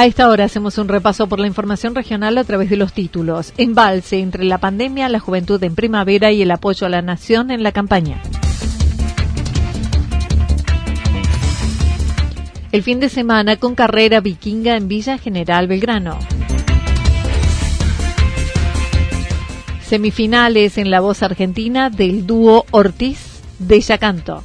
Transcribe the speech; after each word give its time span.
A 0.00 0.06
esta 0.06 0.30
hora 0.30 0.44
hacemos 0.46 0.78
un 0.78 0.88
repaso 0.88 1.26
por 1.26 1.40
la 1.40 1.46
información 1.46 1.94
regional 1.94 2.38
a 2.38 2.44
través 2.44 2.70
de 2.70 2.78
los 2.78 2.94
títulos. 2.94 3.52
Embalse 3.58 4.20
entre 4.20 4.44
la 4.44 4.56
pandemia, 4.56 5.10
la 5.10 5.20
juventud 5.20 5.62
en 5.62 5.74
primavera 5.74 6.32
y 6.32 6.40
el 6.40 6.50
apoyo 6.52 6.86
a 6.86 6.88
la 6.88 7.02
nación 7.02 7.50
en 7.50 7.62
la 7.62 7.72
campaña. 7.72 8.22
El 12.72 12.82
fin 12.82 12.98
de 12.98 13.10
semana 13.10 13.56
con 13.56 13.74
carrera 13.74 14.20
vikinga 14.20 14.74
en 14.78 14.88
Villa 14.88 15.18
General 15.18 15.66
Belgrano. 15.66 16.18
Semifinales 19.82 20.78
en 20.78 20.90
la 20.90 21.00
voz 21.00 21.22
argentina 21.22 21.90
del 21.90 22.26
dúo 22.26 22.64
Ortiz 22.70 23.42
de 23.58 23.82
Yacanto. 23.82 24.44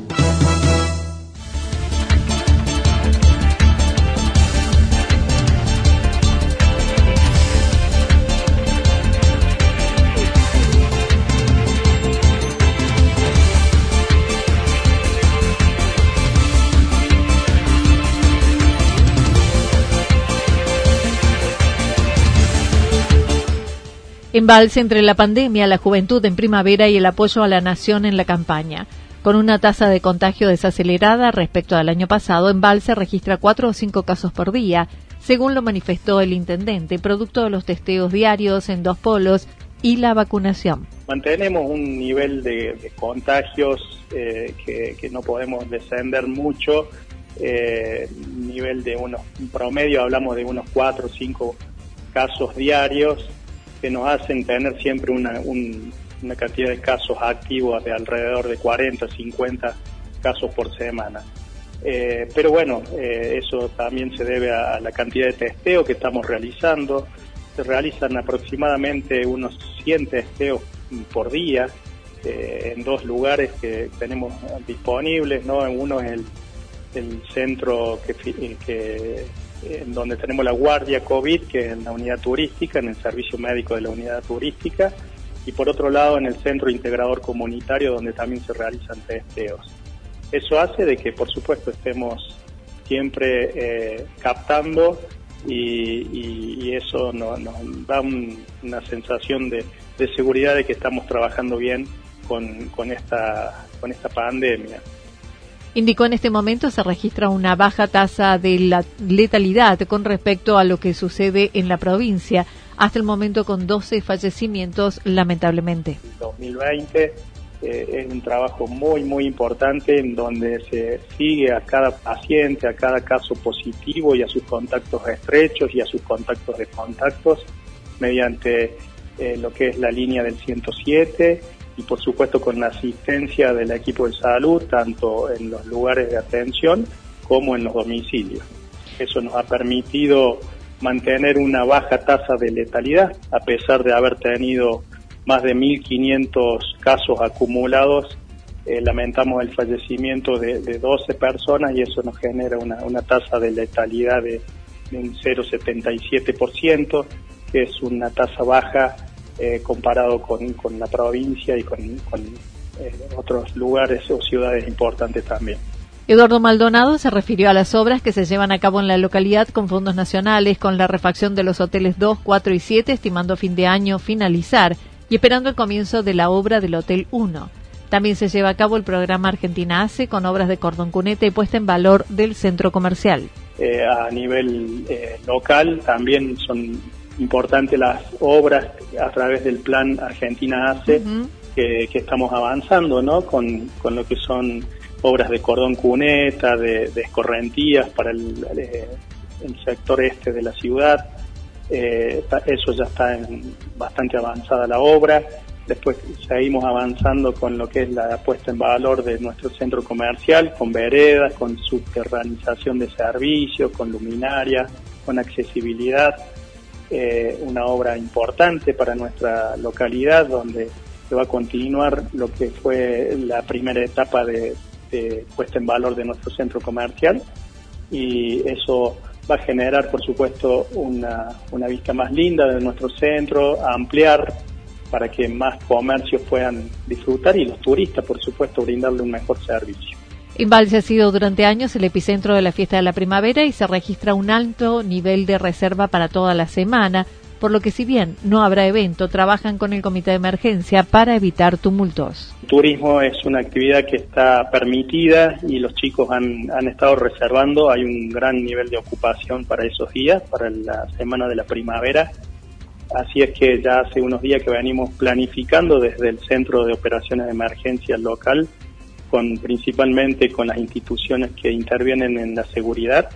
Embalse 24.33 24.79
entre 24.79 25.01
la 25.01 25.15
pandemia, 25.15 25.67
la 25.67 25.77
juventud 25.77 26.23
en 26.23 26.37
primavera 26.37 26.87
y 26.87 26.95
el 26.95 27.05
apoyo 27.05 27.43
a 27.43 27.49
la 27.49 27.59
nación 27.59 28.05
en 28.05 28.15
la 28.15 28.23
campaña. 28.23 28.87
Con 29.23 29.35
una 29.35 29.59
tasa 29.59 29.89
de 29.89 29.99
contagio 29.99 30.47
desacelerada 30.47 31.31
respecto 31.31 31.75
al 31.75 31.89
año 31.89 32.07
pasado, 32.07 32.49
Embalse 32.49 32.95
registra 32.95 33.35
cuatro 33.35 33.67
o 33.67 33.73
cinco 33.73 34.03
casos 34.03 34.31
por 34.31 34.53
día, 34.53 34.87
según 35.19 35.53
lo 35.53 35.61
manifestó 35.61 36.21
el 36.21 36.31
intendente, 36.31 36.97
producto 36.97 37.43
de 37.43 37.49
los 37.49 37.65
testeos 37.65 38.09
diarios 38.13 38.69
en 38.69 38.83
dos 38.83 38.97
polos 38.97 39.49
y 39.81 39.97
la 39.97 40.13
vacunación. 40.13 40.87
Mantenemos 41.09 41.69
un 41.69 41.99
nivel 41.99 42.41
de, 42.41 42.89
contagios 42.95 43.99
eh, 44.15 44.55
que, 44.65 45.09
no 45.09 45.21
podemos 45.21 45.69
descender 45.69 46.25
mucho, 46.25 46.87
eh, 47.37 48.07
nivel 48.37 48.81
de 48.85 48.95
unos, 48.95 49.19
un 49.41 49.49
promedio 49.49 50.03
hablamos 50.03 50.37
de 50.37 50.45
unos 50.45 50.69
cuatro 50.73 51.07
o 51.07 51.09
cinco 51.09 51.57
casos 52.13 52.55
diarios, 52.55 53.29
que 53.81 53.89
nos 53.89 54.07
hacen 54.07 54.45
tener 54.45 54.79
siempre 54.81 55.11
una, 55.11 55.41
una 55.41 56.35
cantidad 56.35 56.69
de 56.69 56.79
casos 56.79 57.17
activos 57.19 57.83
de 57.83 57.91
alrededor 57.91 58.47
de 58.47 58.57
40, 58.57 59.07
50 59.07 59.75
casos 60.21 60.53
por 60.53 60.75
semana. 60.77 61.23
Eh, 61.83 62.27
pero 62.35 62.51
bueno, 62.51 62.83
eh, 62.95 63.39
eso 63.43 63.69
también 63.69 64.15
se 64.15 64.23
debe 64.23 64.51
a, 64.51 64.79
la 64.79 64.91
cantidad 64.91 65.27
de 65.27 65.33
testeo 65.33 65.83
que 65.83 65.93
estamos 65.93 66.25
realizando. 66.25 67.07
Se 67.55 67.63
realizan 67.63 68.15
aproximadamente 68.17 69.25
unos 69.25 69.57
100 69.83 70.07
testeos 70.07 70.61
por 71.11 71.31
día 71.31 71.67
eh, 72.23 72.73
en 72.75 72.83
dos 72.83 73.03
lugares 73.03 73.51
que 73.59 73.89
tenemos 73.97 74.33
disponibles. 74.67 75.45
¿no? 75.45 75.59
Uno 75.71 75.99
es 76.01 76.11
el, 76.11 76.25
el 76.93 77.23
centro 77.33 77.99
que, 78.05 78.13
que 78.13 79.25
en 79.63 79.93
donde 79.93 80.17
tenemos 80.17 80.43
la 80.43 80.51
guardia 80.51 81.03
COVID, 81.03 81.43
que 81.43 81.59
es 81.59 81.71
en 81.73 81.83
la 81.83 81.91
unidad 81.91 82.19
turística, 82.19 82.79
en 82.79 82.89
el 82.89 82.95
servicio 82.95 83.37
médico 83.37 83.75
de 83.75 83.81
la 83.81 83.89
unidad 83.89 84.23
turística, 84.23 84.91
y 85.45 85.51
por 85.51 85.69
otro 85.69 85.89
lado 85.89 86.17
en 86.17 86.25
el 86.25 86.35
centro 86.35 86.69
integrador 86.69 87.21
comunitario, 87.21 87.93
donde 87.93 88.13
también 88.13 88.43
se 88.43 88.53
realizan 88.53 88.99
testeos. 89.01 89.61
Eso 90.31 90.59
hace 90.59 90.85
de 90.85 90.97
que, 90.97 91.11
por 91.11 91.29
supuesto, 91.29 91.71
estemos 91.71 92.37
siempre 92.87 93.51
eh, 93.55 94.05
captando 94.19 94.99
y, 95.47 96.73
eso 96.73 97.11
nos, 97.11 97.39
da 97.85 98.01
una 98.01 98.81
sensación 98.87 99.49
de, 99.49 99.65
seguridad 100.15 100.55
de 100.55 100.63
que 100.63 100.73
estamos 100.73 101.05
trabajando 101.05 101.57
bien 101.57 101.85
con, 102.27 102.69
con, 102.69 102.91
esta, 102.91 103.67
con 103.79 103.91
esta 103.91 104.09
pandemia. 104.09 104.81
Indicó 105.73 106.05
en 106.05 106.11
este 106.11 106.29
momento 106.29 106.69
se 106.69 106.83
registra 106.83 107.29
una 107.29 107.55
baja 107.55 107.87
tasa 107.87 108.37
de 108.37 108.59
la 108.59 108.83
letalidad 109.07 109.79
con 109.87 110.03
respecto 110.03 110.57
a 110.57 110.65
lo 110.65 110.77
que 110.77 110.93
sucede 110.93 111.49
en 111.53 111.69
la 111.69 111.77
provincia, 111.77 112.45
hasta 112.75 112.99
el 112.99 113.05
momento 113.05 113.45
con 113.45 113.67
12 113.67 114.01
fallecimientos 114.01 114.99
lamentablemente. 115.05 115.97
2020 116.19 117.13
eh, 117.61 117.87
es 117.89 118.11
un 118.11 118.19
trabajo 118.19 118.67
muy, 118.67 119.05
muy 119.05 119.25
importante 119.25 119.97
en 119.97 120.13
donde 120.13 120.59
se 120.69 120.99
sigue 121.17 121.53
a 121.53 121.61
cada 121.61 121.95
paciente, 121.95 122.67
a 122.67 122.73
cada 122.73 122.99
caso 122.99 123.33
positivo 123.35 124.13
y 124.13 124.23
a 124.23 124.27
sus 124.27 124.43
contactos 124.43 125.07
estrechos 125.07 125.73
y 125.73 125.79
a 125.79 125.85
sus 125.85 126.01
contactos 126.01 126.57
de 126.57 126.65
contactos 126.65 127.45
mediante 128.01 128.75
eh, 129.19 129.37
lo 129.37 129.53
que 129.53 129.69
es 129.69 129.77
la 129.77 129.89
línea 129.89 130.21
del 130.21 130.35
107 130.35 131.41
y 131.77 131.83
por 131.83 131.99
supuesto 132.01 132.41
con 132.41 132.59
la 132.59 132.67
asistencia 132.67 133.53
del 133.53 133.71
equipo 133.71 134.07
de 134.07 134.13
salud, 134.13 134.63
tanto 134.69 135.31
en 135.31 135.49
los 135.49 135.65
lugares 135.65 136.09
de 136.09 136.17
atención 136.17 136.85
como 137.27 137.55
en 137.55 137.63
los 137.63 137.73
domicilios. 137.73 138.43
Eso 138.99 139.21
nos 139.21 139.35
ha 139.35 139.43
permitido 139.43 140.39
mantener 140.81 141.37
una 141.37 141.63
baja 141.63 141.99
tasa 141.99 142.35
de 142.39 142.51
letalidad, 142.51 143.15
a 143.31 143.39
pesar 143.39 143.83
de 143.83 143.93
haber 143.93 144.15
tenido 144.17 144.83
más 145.25 145.43
de 145.43 145.53
1.500 145.53 146.79
casos 146.79 147.21
acumulados. 147.21 148.17
Eh, 148.65 148.81
lamentamos 148.81 149.41
el 149.41 149.53
fallecimiento 149.55 150.37
de, 150.37 150.59
12 150.59 151.13
personas 151.15 151.71
y 151.75 151.81
eso 151.81 152.01
nos 152.03 152.17
genera 152.17 152.57
una, 152.57 152.83
una 152.83 153.01
tasa 153.01 153.39
de 153.39 153.51
letalidad 153.51 154.21
de, 154.21 154.41
de 154.91 154.97
un 154.97 155.15
0,77%, 155.15 157.05
que 157.51 157.63
es 157.63 157.81
una 157.81 158.09
tasa 158.09 158.43
baja 158.43 158.95
eh, 159.43 159.59
comparado 159.63 160.21
con, 160.21 160.53
con, 160.53 160.77
la 160.77 160.85
provincia 160.85 161.57
y 161.57 161.63
con, 161.63 161.79
eh, 161.79 162.91
otros 163.15 163.55
lugares 163.55 164.03
o 164.11 164.21
ciudades 164.21 164.67
importantes 164.67 165.25
también. 165.25 165.57
Eduardo 166.07 166.39
Maldonado 166.39 166.99
se 166.99 167.09
refirió 167.09 167.49
a 167.49 167.53
las 167.53 167.73
obras 167.73 168.03
que 168.03 168.11
se 168.11 168.25
llevan 168.25 168.51
a 168.51 168.59
cabo 168.59 168.79
en 168.79 168.87
la 168.87 168.99
localidad 168.99 169.47
con 169.47 169.67
fondos 169.67 169.95
nacionales, 169.95 170.59
con 170.59 170.77
la 170.77 170.85
refacción 170.85 171.33
de 171.33 171.41
los 171.41 171.59
hoteles 171.59 171.97
2, 171.97 172.19
4 172.21 172.53
y 172.53 172.59
7, 172.59 172.91
estimando 172.91 173.35
fin 173.35 173.55
de 173.55 173.65
año 173.65 173.97
finalizar 173.97 174.75
y 175.09 175.15
esperando 175.15 175.49
el 175.49 175.55
comienzo 175.55 176.03
de 176.03 176.13
la 176.13 176.29
obra 176.29 176.59
del 176.59 176.75
Hotel 176.75 177.07
1. 177.09 177.49
También 177.89 178.15
se 178.15 178.29
lleva 178.29 178.49
a 178.49 178.55
cabo 178.55 178.77
el 178.77 178.83
programa 178.83 179.29
Argentina 179.29 179.81
ACE 179.81 180.07
con 180.07 180.27
obras 180.27 180.49
de 180.49 180.57
cordón 180.57 180.91
cuneta 180.91 181.25
y 181.25 181.31
puesta 181.31 181.57
en 181.57 181.65
valor 181.65 182.05
del 182.09 182.35
centro 182.35 182.71
comercial. 182.71 183.27
Eh, 183.57 183.83
a 183.83 184.11
nivel 184.11 184.85
eh, 184.87 185.19
local 185.25 185.81
también 185.83 186.37
son 186.37 186.79
importantes 187.19 187.79
las 187.79 188.01
obras 188.19 188.67
a 188.99 189.09
través 189.11 189.43
del 189.43 189.59
plan 189.59 189.99
Argentina 189.99 190.71
ACE 190.71 191.01
que, 191.55 191.87
estamos 191.93 192.31
avanzando 192.31 193.01
¿no? 193.01 193.21
con, 193.21 193.69
lo 193.83 194.05
que 194.05 194.15
son 194.15 194.63
obras 195.01 195.29
de 195.29 195.41
cordón 195.41 195.75
cuneta, 195.75 196.55
de, 196.55 196.91
escorrentías 196.95 197.89
para 197.89 198.11
el, 198.11 198.45
eh, 198.57 198.87
el, 199.43 199.63
sector 199.63 200.03
este 200.03 200.31
de 200.31 200.41
la 200.41 200.53
ciudad. 200.53 201.09
eso 201.69 202.73
ya 202.73 202.83
está 202.85 203.15
en, 203.15 203.55
bastante 203.77 204.17
avanzada 204.17 204.67
la 204.67 204.79
obra. 204.79 205.21
Después 205.67 205.97
seguimos 206.27 206.63
avanzando 206.63 207.33
con 207.33 207.57
lo 207.57 207.69
que 207.69 207.83
es 207.83 207.89
la 207.91 208.17
puesta 208.17 208.51
en 208.51 208.57
valor 208.57 209.03
de 209.03 209.19
nuestro 209.19 209.49
centro 209.51 209.83
comercial, 209.83 210.53
con 210.57 210.71
veredas, 210.71 211.33
con 211.35 211.57
subterranización 211.57 212.79
de 212.79 212.89
servicios, 212.89 213.71
con 213.71 213.91
luminaria, 213.91 214.65
con 215.05 215.19
accesibilidad. 215.19 216.15
Eh, 216.93 217.39
una 217.43 217.67
obra 217.67 217.97
importante 217.97 218.73
para 218.73 218.93
nuestra 218.95 219.55
localidad 219.55 220.25
donde 220.27 220.67
se 221.07 221.15
va 221.15 221.23
a 221.23 221.25
continuar 221.25 222.03
lo 222.11 222.29
que 222.29 222.49
fue 222.49 223.15
la 223.17 223.43
primera 223.43 223.81
etapa 223.81 224.25
de, 224.25 224.55
puesta 225.33 225.57
en 225.57 225.65
valor 225.65 225.95
de 225.95 226.03
nuestro 226.03 226.29
centro 226.35 226.59
comercial 226.59 227.23
y 227.89 228.45
eso 228.45 228.97
va 229.29 229.35
a 229.35 229.37
generar, 229.37 229.89
por 229.89 230.03
supuesto, 230.03 230.67
una, 230.73 231.29
una 231.51 231.67
vista 231.67 231.93
más 231.93 232.11
linda 232.11 232.45
de 232.53 232.59
nuestro 232.59 232.89
centro, 232.89 233.65
ampliar 233.65 234.33
para 234.89 235.09
que 235.09 235.29
más 235.29 235.63
comercios 235.63 236.21
puedan 236.23 236.69
disfrutar 236.87 237.37
y 237.37 237.45
los 237.45 237.59
turistas, 237.61 238.03
por 238.03 238.19
supuesto, 238.19 238.63
brindarle 238.63 239.01
un 239.01 239.11
mejor 239.11 239.39
servicio. 239.45 239.97
Embalse 240.37 240.77
ha 240.77 240.81
sido 240.81 241.11
durante 241.11 241.45
años 241.45 241.75
el 241.75 241.83
epicentro 241.83 242.35
de 242.35 242.41
la 242.41 242.51
fiesta 242.51 242.77
de 242.77 242.81
la 242.81 242.93
primavera 242.93 243.43
y 243.43 243.51
se 243.51 243.67
registra 243.67 244.13
un 244.13 244.29
alto 244.29 244.81
nivel 244.81 245.25
de 245.25 245.37
reserva 245.37 245.87
para 245.87 246.07
toda 246.07 246.33
la 246.33 246.47
semana, 246.47 247.05
por 247.39 247.51
lo 247.51 247.59
que 247.59 247.71
si 247.71 247.85
bien 247.85 248.15
no 248.23 248.43
habrá 248.43 248.65
evento, 248.65 249.07
trabajan 249.07 249.57
con 249.57 249.73
el 249.73 249.81
comité 249.81 250.11
de 250.11 250.17
emergencia 250.17 250.83
para 250.83 251.15
evitar 251.15 251.57
tumultos. 251.57 252.33
turismo 252.47 253.01
es 253.01 253.23
una 253.25 253.39
actividad 253.39 253.85
que 253.85 253.97
está 253.97 254.49
permitida 254.49 255.37
y 255.47 255.59
los 255.59 255.73
chicos 255.75 256.09
han, 256.11 256.49
han 256.51 256.67
estado 256.67 256.95
reservando, 256.95 257.69
hay 257.69 257.83
un 257.83 258.09
gran 258.09 258.43
nivel 258.43 258.69
de 258.69 258.77
ocupación 258.77 259.45
para 259.45 259.65
esos 259.65 259.91
días, 259.91 260.23
para 260.29 260.49
la 260.49 260.87
semana 260.97 261.27
de 261.27 261.35
la 261.35 261.43
primavera 261.43 262.11
Así 262.93 263.21
es 263.21 263.31
que 263.31 263.61
ya 263.61 263.81
hace 263.81 264.01
unos 264.01 264.21
días 264.21 264.43
que 264.43 264.51
venimos 264.51 264.89
planificando 264.91 265.79
desde 265.79 266.09
el 266.09 266.19
Centro 266.19 266.65
de 266.65 266.73
Operaciones 266.73 267.27
de 267.27 267.31
Emergencia 267.31 267.97
local, 267.97 268.47
con 269.11 269.37
principalmente 269.37 270.31
con 270.31 270.47
las 270.47 270.57
instituciones 270.57 271.31
que 271.31 271.51
intervienen 271.51 272.17
en 272.17 272.33
la 272.33 272.45
seguridad, 272.45 273.09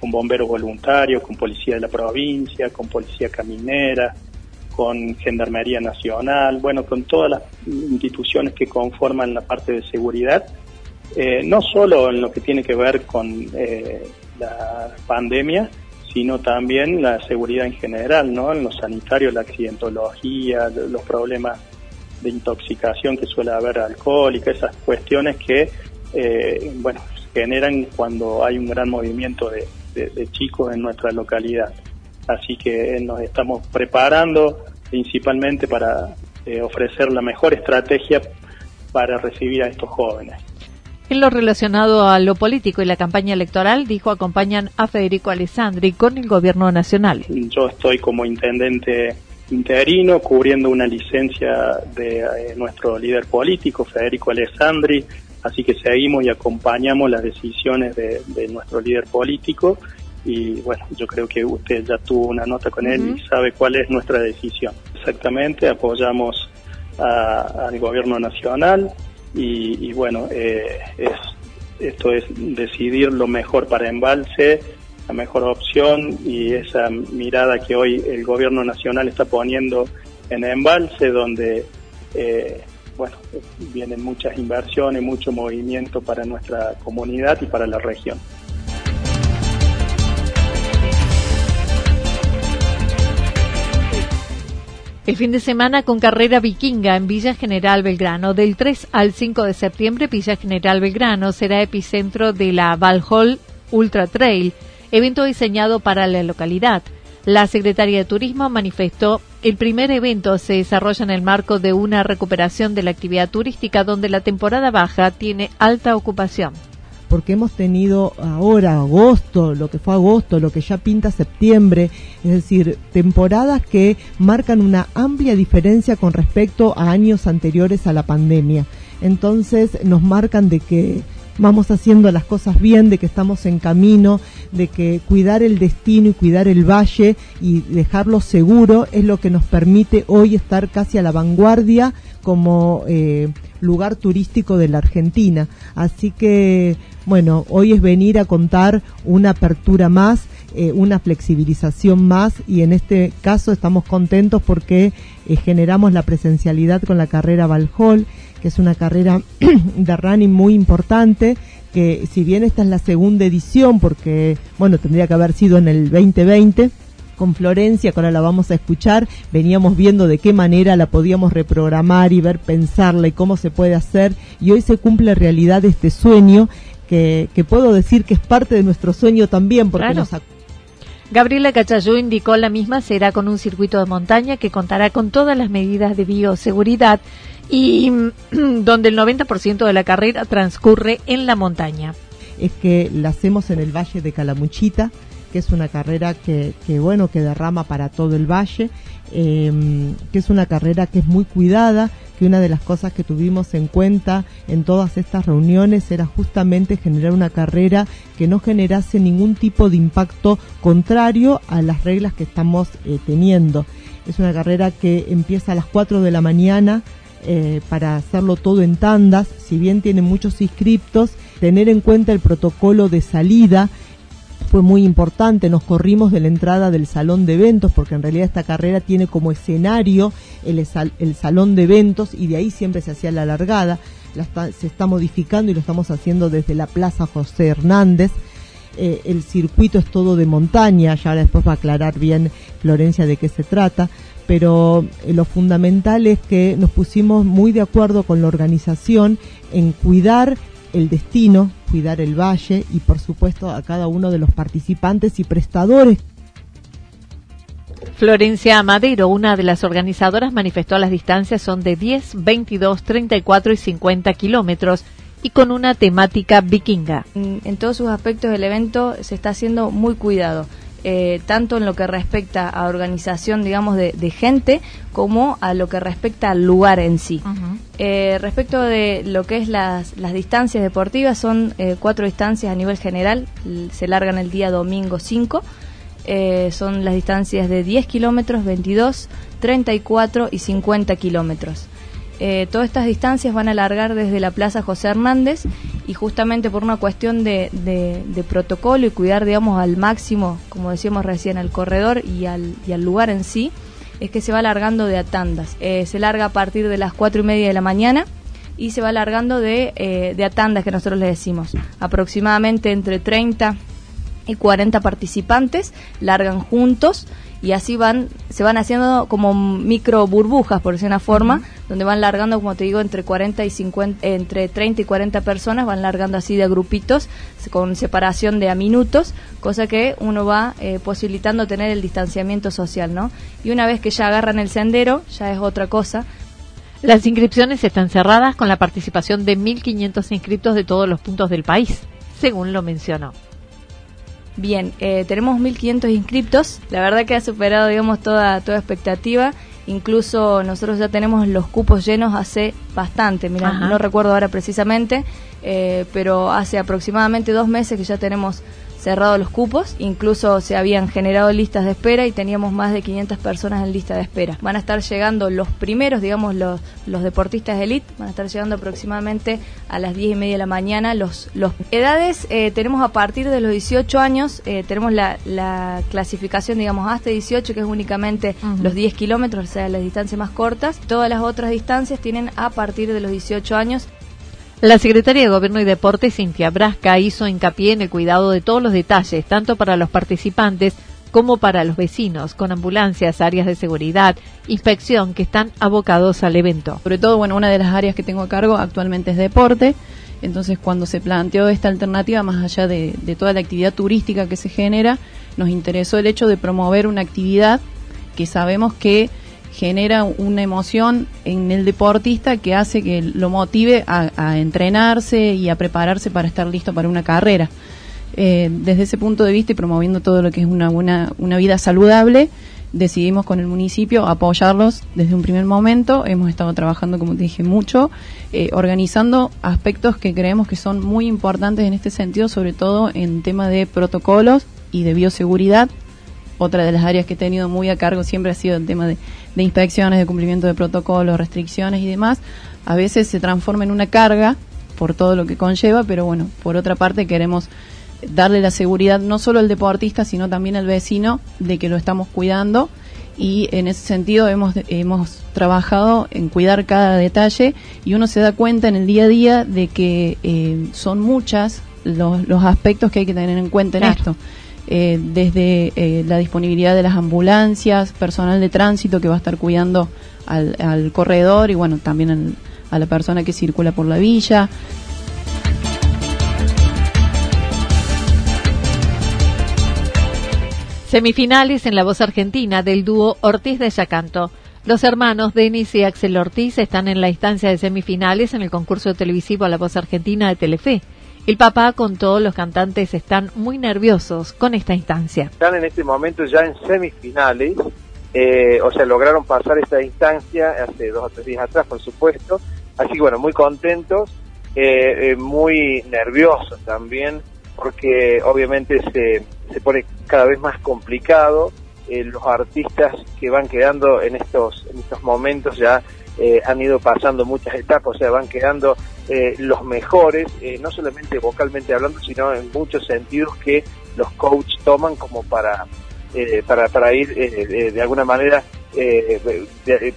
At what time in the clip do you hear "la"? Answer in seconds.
1.82-1.88, 9.32-9.40, 14.40-14.90, 17.00-17.22, 19.30-19.42, 37.10-37.22, 42.84-42.96, 75.08-75.14, 87.66-87.78, 102.52-102.74, 106.06-106.22, 107.24-107.46, 112.82-112.90, 114.08-114.20, 127.92-128.02, 141.02-141.12, 144.68-144.78, 155.92-156.02, 156.96-157.06, 162.68-162.78, 168.10-168.22, 170.76-170.86, 182.36-182.48, 189.72-189.84, 191.26-191.36, 192.92-193.10, 216.12-216.22, 226.20-226.28, 233.10-233.26, 236.54-236.66, 248.20-248.28, 294.20-294.30, 307.54-307.60, 338.48-338.58, 346.70-346.80, 370.38-370.46, 374.92-375.18, 375.24-375.82, 384.62-384.78, 403.34-403.40, 448.40-448.50, 466.06-466.18, 472.78-472.86, 473.86-473.98, 481.74-481.84, 487.00-487.08, 489.48-489.58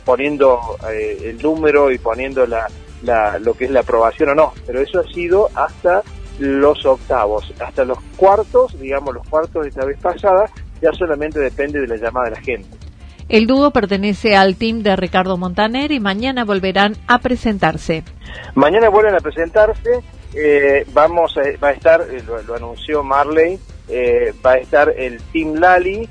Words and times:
poniendo 0.05 0.77
el 0.89 1.41
número 1.41 1.91
y 1.91 1.97
poniendo 1.97 2.45
la, 2.45 2.67
la, 3.03 3.39
lo 3.39 3.53
que 3.55 3.65
es 3.65 3.71
la 3.71 3.81
aprobación 3.81 4.29
o 4.29 4.35
no. 4.35 4.53
Pero 4.65 4.81
eso 4.81 4.99
ha 4.99 5.13
sido 5.13 5.49
hasta 5.53 6.01
los 6.39 6.85
octavos, 6.85 7.53
hasta 7.59 7.83
los 7.83 7.99
cuartos, 8.15 8.79
digamos 8.79 9.13
los 9.13 9.27
cuartos 9.27 9.63
de 9.63 9.69
esta 9.69 9.85
vez 9.85 9.99
pasada, 9.99 10.49
ya 10.81 10.91
solamente 10.93 11.39
depende 11.39 11.81
de 11.81 11.87
la 11.87 11.97
llamada 11.97 12.29
de 12.29 12.35
la 12.35 12.41
gente. 12.41 12.69
El 13.27 13.45
dúo 13.45 13.69
pertenece 13.71 14.35
al 14.35 14.55
team 14.55 14.81
de 14.81 14.95
Ricardo 14.95 15.37
Montaner 15.37 15.91
y 15.91 15.99
mañana 15.99 16.45
volverán 16.45 16.95
a 17.07 17.19
presentarse. 17.19 18.03
Mañana 18.55 18.89
vuelven 18.89 19.15
a 19.15 19.19
presentarse. 19.19 20.01
Eh, 20.33 20.85
vamos 20.93 21.35
a, 21.37 21.41
va 21.63 21.69
a 21.69 21.71
estar, 21.71 22.01
eh, 22.01 22.21
lo, 22.45 22.53
anunció 22.53 23.01
Marley, 23.01 23.59
eh, 23.87 24.31
va 24.45 24.51
a 24.51 24.57
estar 24.57 24.93
el 24.95 25.19
Team 25.33 25.55
Lali 25.55 26.07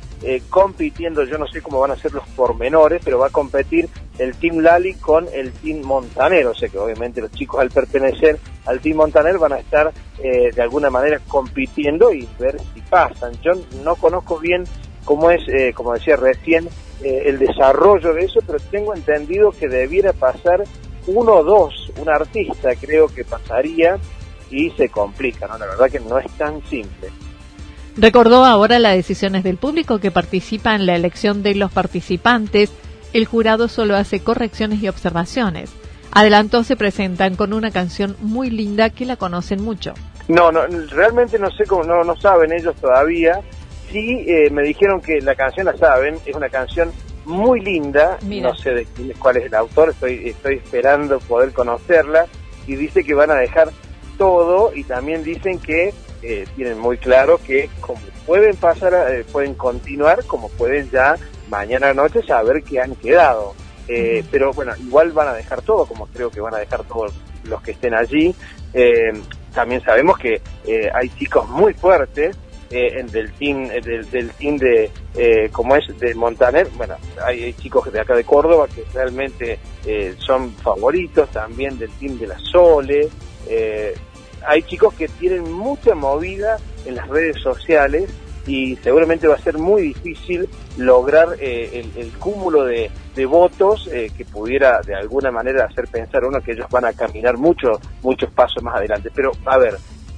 compitiendo, 0.50 1.22
yo 1.22 1.38
no 1.38 1.46
sé 1.46 1.62
cómo 1.62 1.78
van 1.78 1.92
a 1.92 1.96
ser 1.96 2.12
los 2.12 2.26
pormenores, 2.30 3.00
pero 3.04 3.20
va 3.20 3.28
a 3.28 3.30
competir 3.30 3.88
el 4.18 4.34
Team 4.34 4.58
Lali 4.58 4.94
con 4.94 5.28
el 5.32 5.52
Team 5.52 5.82
Montaner, 5.82 6.48
o 6.48 6.54
sea 6.54 6.68
que 6.68 6.76
obviamente 6.76 7.20
los 7.20 7.30
chicos 7.30 7.60
al 7.60 7.70
pertenecer 7.70 8.37
al 8.66 8.80
Team 8.80 8.96
Montaner 8.96 9.38
van 9.38 9.52
a 9.52 9.60
estar 9.60 9.92
de 10.20 10.60
alguna 10.60 10.90
manera 10.90 11.20
compitiendo 11.28 12.12
y 12.12 12.28
ver 12.40 12.58
si 12.75 12.80
pasan. 12.80 13.34
Yo 13.42 13.52
no 13.84 13.94
conozco 13.94 14.40
bien 14.40 14.64
cómo 15.04 15.30
es, 15.30 15.42
como 15.76 15.94
decía 15.94 16.16
recién, 16.16 16.68
eh, 17.02 17.25
el 17.26 17.38
desarrollo 17.38 18.12
de 18.12 18.25
eso, 18.25 18.40
pero 18.44 18.58
tengo 18.72 18.92
entendido 18.92 19.52
que 19.52 19.68
debiera 19.68 20.12
pasar 20.12 20.64
uno 21.08 21.32
o 21.36 21.44
dos, 21.44 21.92
un 21.98 22.08
artista 22.08 22.70
creo 22.76 23.08
que 23.08 23.24
pasaría 23.24 23.98
y 24.50 24.70
se 24.70 24.88
complica, 24.88 25.46
¿no? 25.46 25.58
La 25.58 25.66
verdad 25.66 25.90
que 25.90 26.00
no 26.00 26.18
es 26.18 26.30
tan 26.32 26.62
simple. 26.68 27.08
Recordó 27.96 28.44
ahora 28.44 28.78
las 28.78 28.94
decisiones 28.94 29.42
del 29.42 29.56
público 29.56 29.98
que 29.98 30.10
participa 30.10 30.74
en 30.74 30.86
la 30.86 30.94
elección 30.94 31.42
de 31.42 31.54
los 31.54 31.72
participantes. 31.72 32.70
El 33.12 33.26
jurado 33.26 33.68
solo 33.68 33.96
hace 33.96 34.20
correcciones 34.20 34.82
y 34.82 34.88
observaciones. 34.88 35.72
Adelantó 36.12 36.62
se 36.62 36.76
presentan 36.76 37.36
con 37.36 37.52
una 37.52 37.70
canción 37.70 38.16
muy 38.20 38.50
linda 38.50 38.90
que 38.90 39.04
la 39.04 39.16
conocen 39.16 39.62
mucho. 39.62 39.94
No, 40.28 40.52
no 40.52 40.66
realmente 40.90 41.38
no 41.38 41.50
sé 41.50 41.64
cómo, 41.64 41.84
no, 41.84 42.04
no 42.04 42.16
saben 42.16 42.52
ellos 42.52 42.76
todavía 42.76 43.40
sí 43.90 44.24
eh, 44.26 44.50
me 44.50 44.62
dijeron 44.62 45.00
que 45.00 45.20
la 45.20 45.34
canción 45.34 45.66
la 45.66 45.76
saben, 45.76 46.16
es 46.24 46.34
una 46.34 46.48
canción 46.48 46.92
muy 47.28 47.61
linda, 47.61 48.18
no 48.23 48.54
sé 48.54 48.70
de 48.73 48.87
cuál 49.18 49.37
es 49.37 49.44
el 49.44 49.54
autor, 49.54 49.90
estoy, 49.90 50.30
estoy 50.30 50.54
esperando 50.56 51.20
poder 51.20 51.52
conocerla, 51.52 52.26
y 52.66 52.75
dice 52.75 53.04
que 53.04 53.14
van 53.14 53.30
a 53.30 53.35
dejar 53.35 53.70
todo 54.16 54.73
y 54.75 54.82
también 54.85 55.23
dicen 55.23 55.58
que 55.58 55.92
eh, 56.23 56.47
tienen 56.56 56.78
muy 56.78 56.97
claro 56.99 57.38
que 57.47 57.70
como 57.80 58.00
pueden 58.26 58.56
pasar, 58.56 58.92
eh, 59.11 59.25
pueden 59.30 59.54
continuar, 59.54 60.25
como 60.25 60.49
pueden 60.50 60.90
ya 60.90 61.16
mañana 61.49 61.94
noche 61.94 62.22
saber 62.22 62.62
que 62.62 62.81
han 62.81 62.94
quedado. 62.96 63.55
Pero 64.31 64.52
bueno, 64.52 64.74
igual 64.76 65.12
van 65.12 65.29
a 65.29 65.33
dejar 65.33 65.62
todo, 65.62 65.87
como 65.87 66.07
creo 66.09 66.31
que 66.31 66.42
van 66.42 66.55
a 66.55 66.59
dejar 66.59 66.85
todos 66.85 67.14
los 67.44 67.62
que 67.62 67.70
estén 67.70 67.94
allí. 67.94 68.35
también 69.55 69.81
sabemos 69.81 70.18
que 70.18 70.42
hay 70.92 71.09
chicos 71.09 71.48
muy 71.48 71.72
fuertes, 71.72 72.37
eh, 72.70 73.04
del 73.11 73.33
team 73.33 73.70
eh, 73.70 73.81
del, 73.81 74.11
del, 74.11 74.31
team 74.31 74.59
de 74.59 74.90
eh, 75.14 75.48
como 75.50 75.76
es 75.76 75.87
de 75.98 76.14
Montaner. 76.14 76.68
Bueno 76.76 76.96
hay, 77.24 77.52
chicos 77.54 77.90
de 77.92 78.00
acá 78.00 78.14
de 78.14 78.24
Córdoba 78.24 78.66
que 78.68 78.85
realmente 78.92 79.59
eh, 79.87 80.14
son 80.18 80.52
favoritos 80.52 81.31
también 81.31 81.78
del 81.78 81.90
team 81.92 82.18
de 82.18 82.26
la 82.26 82.38
Sole. 82.38 83.09
Hay 84.46 84.62
chicos 84.62 84.94
que 84.94 85.09
tienen 85.09 85.50
mucha 85.50 85.94
movida 85.94 86.59
en 86.87 86.94
las 86.94 87.09
redes 87.09 87.40
sociales 87.42 88.09
y 88.46 88.76
seguramente 88.76 89.26
va 89.26 89.35
a 89.35 89.38
ser 89.38 89.59
muy 89.59 89.83
difícil 89.83 90.48
lograr 90.76 91.37
el, 91.40 91.90
el, 91.96 92.12
cúmulo 92.18 92.64
de, 92.64 92.90
de 93.14 93.26
votos 93.26 93.90
que 93.90 94.24
pudiera 94.24 94.81
de 94.81 94.94
alguna 94.94 95.31
manera 95.31 95.64
hacer 95.64 95.88
pensar 95.88 96.24
uno 96.24 96.40
que 96.40 96.52
ellos 96.52 96.66
van 96.70 96.85
a 96.85 96.92
caminar 96.92 97.37
muchos 97.37 97.78
muchos 98.00 98.31
pasos 98.31 98.62
más 98.62 98.76
adelante. 98.76 99.11
Pero 99.12 99.33
a 99.44 99.59
ver 99.59 99.76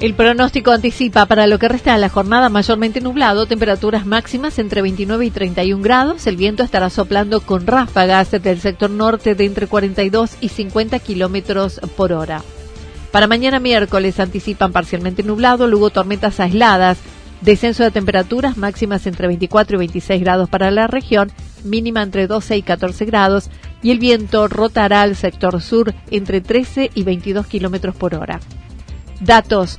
El 0.00 0.14
pronóstico 0.14 0.70
anticipa 0.70 1.26
para 1.26 1.46
lo 1.46 1.58
que 1.58 1.68
resta 1.68 1.92
de 1.92 1.98
la 1.98 2.08
jornada 2.08 2.48
mayormente 2.48 3.02
nublado, 3.02 3.44
temperaturas 3.44 4.06
máximas 4.06 4.58
entre 4.58 4.80
29 4.80 5.26
y 5.26 5.30
31 5.30 5.82
grados. 5.82 6.26
El 6.26 6.38
viento 6.38 6.62
estará 6.62 6.88
soplando 6.88 7.42
con 7.42 7.66
ráfagas 7.66 8.30
del 8.30 8.60
sector 8.62 8.88
norte 8.88 9.34
de 9.34 9.44
entre 9.44 9.66
42 9.66 10.38
y 10.40 10.48
50 10.48 11.00
kilómetros 11.00 11.82
por 11.98 12.14
hora. 12.14 12.42
Para 13.12 13.26
mañana 13.26 13.60
miércoles 13.60 14.18
anticipan 14.20 14.72
parcialmente 14.72 15.22
nublado, 15.22 15.66
luego 15.66 15.90
tormentas 15.90 16.40
aisladas, 16.40 16.96
descenso 17.42 17.82
de 17.82 17.90
temperaturas 17.90 18.56
máximas 18.56 19.06
entre 19.06 19.26
24 19.26 19.76
y 19.76 19.80
26 19.80 20.22
grados 20.22 20.48
para 20.48 20.70
la 20.70 20.86
región, 20.86 21.30
mínima 21.62 22.02
entre 22.02 22.26
12 22.26 22.56
y 22.56 22.62
14 22.62 23.04
grados, 23.04 23.50
y 23.82 23.90
el 23.90 23.98
viento 23.98 24.48
rotará 24.48 25.02
al 25.02 25.14
sector 25.14 25.60
sur 25.60 25.92
entre 26.10 26.40
13 26.40 26.90
y 26.94 27.02
22 27.02 27.46
kilómetros 27.46 27.94
por 27.94 28.14
hora. 28.14 28.40
Datos 29.20 29.78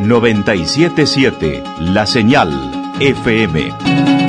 977 0.00 1.62
La 1.80 2.06
Señal 2.06 2.50
FM. 3.00 4.25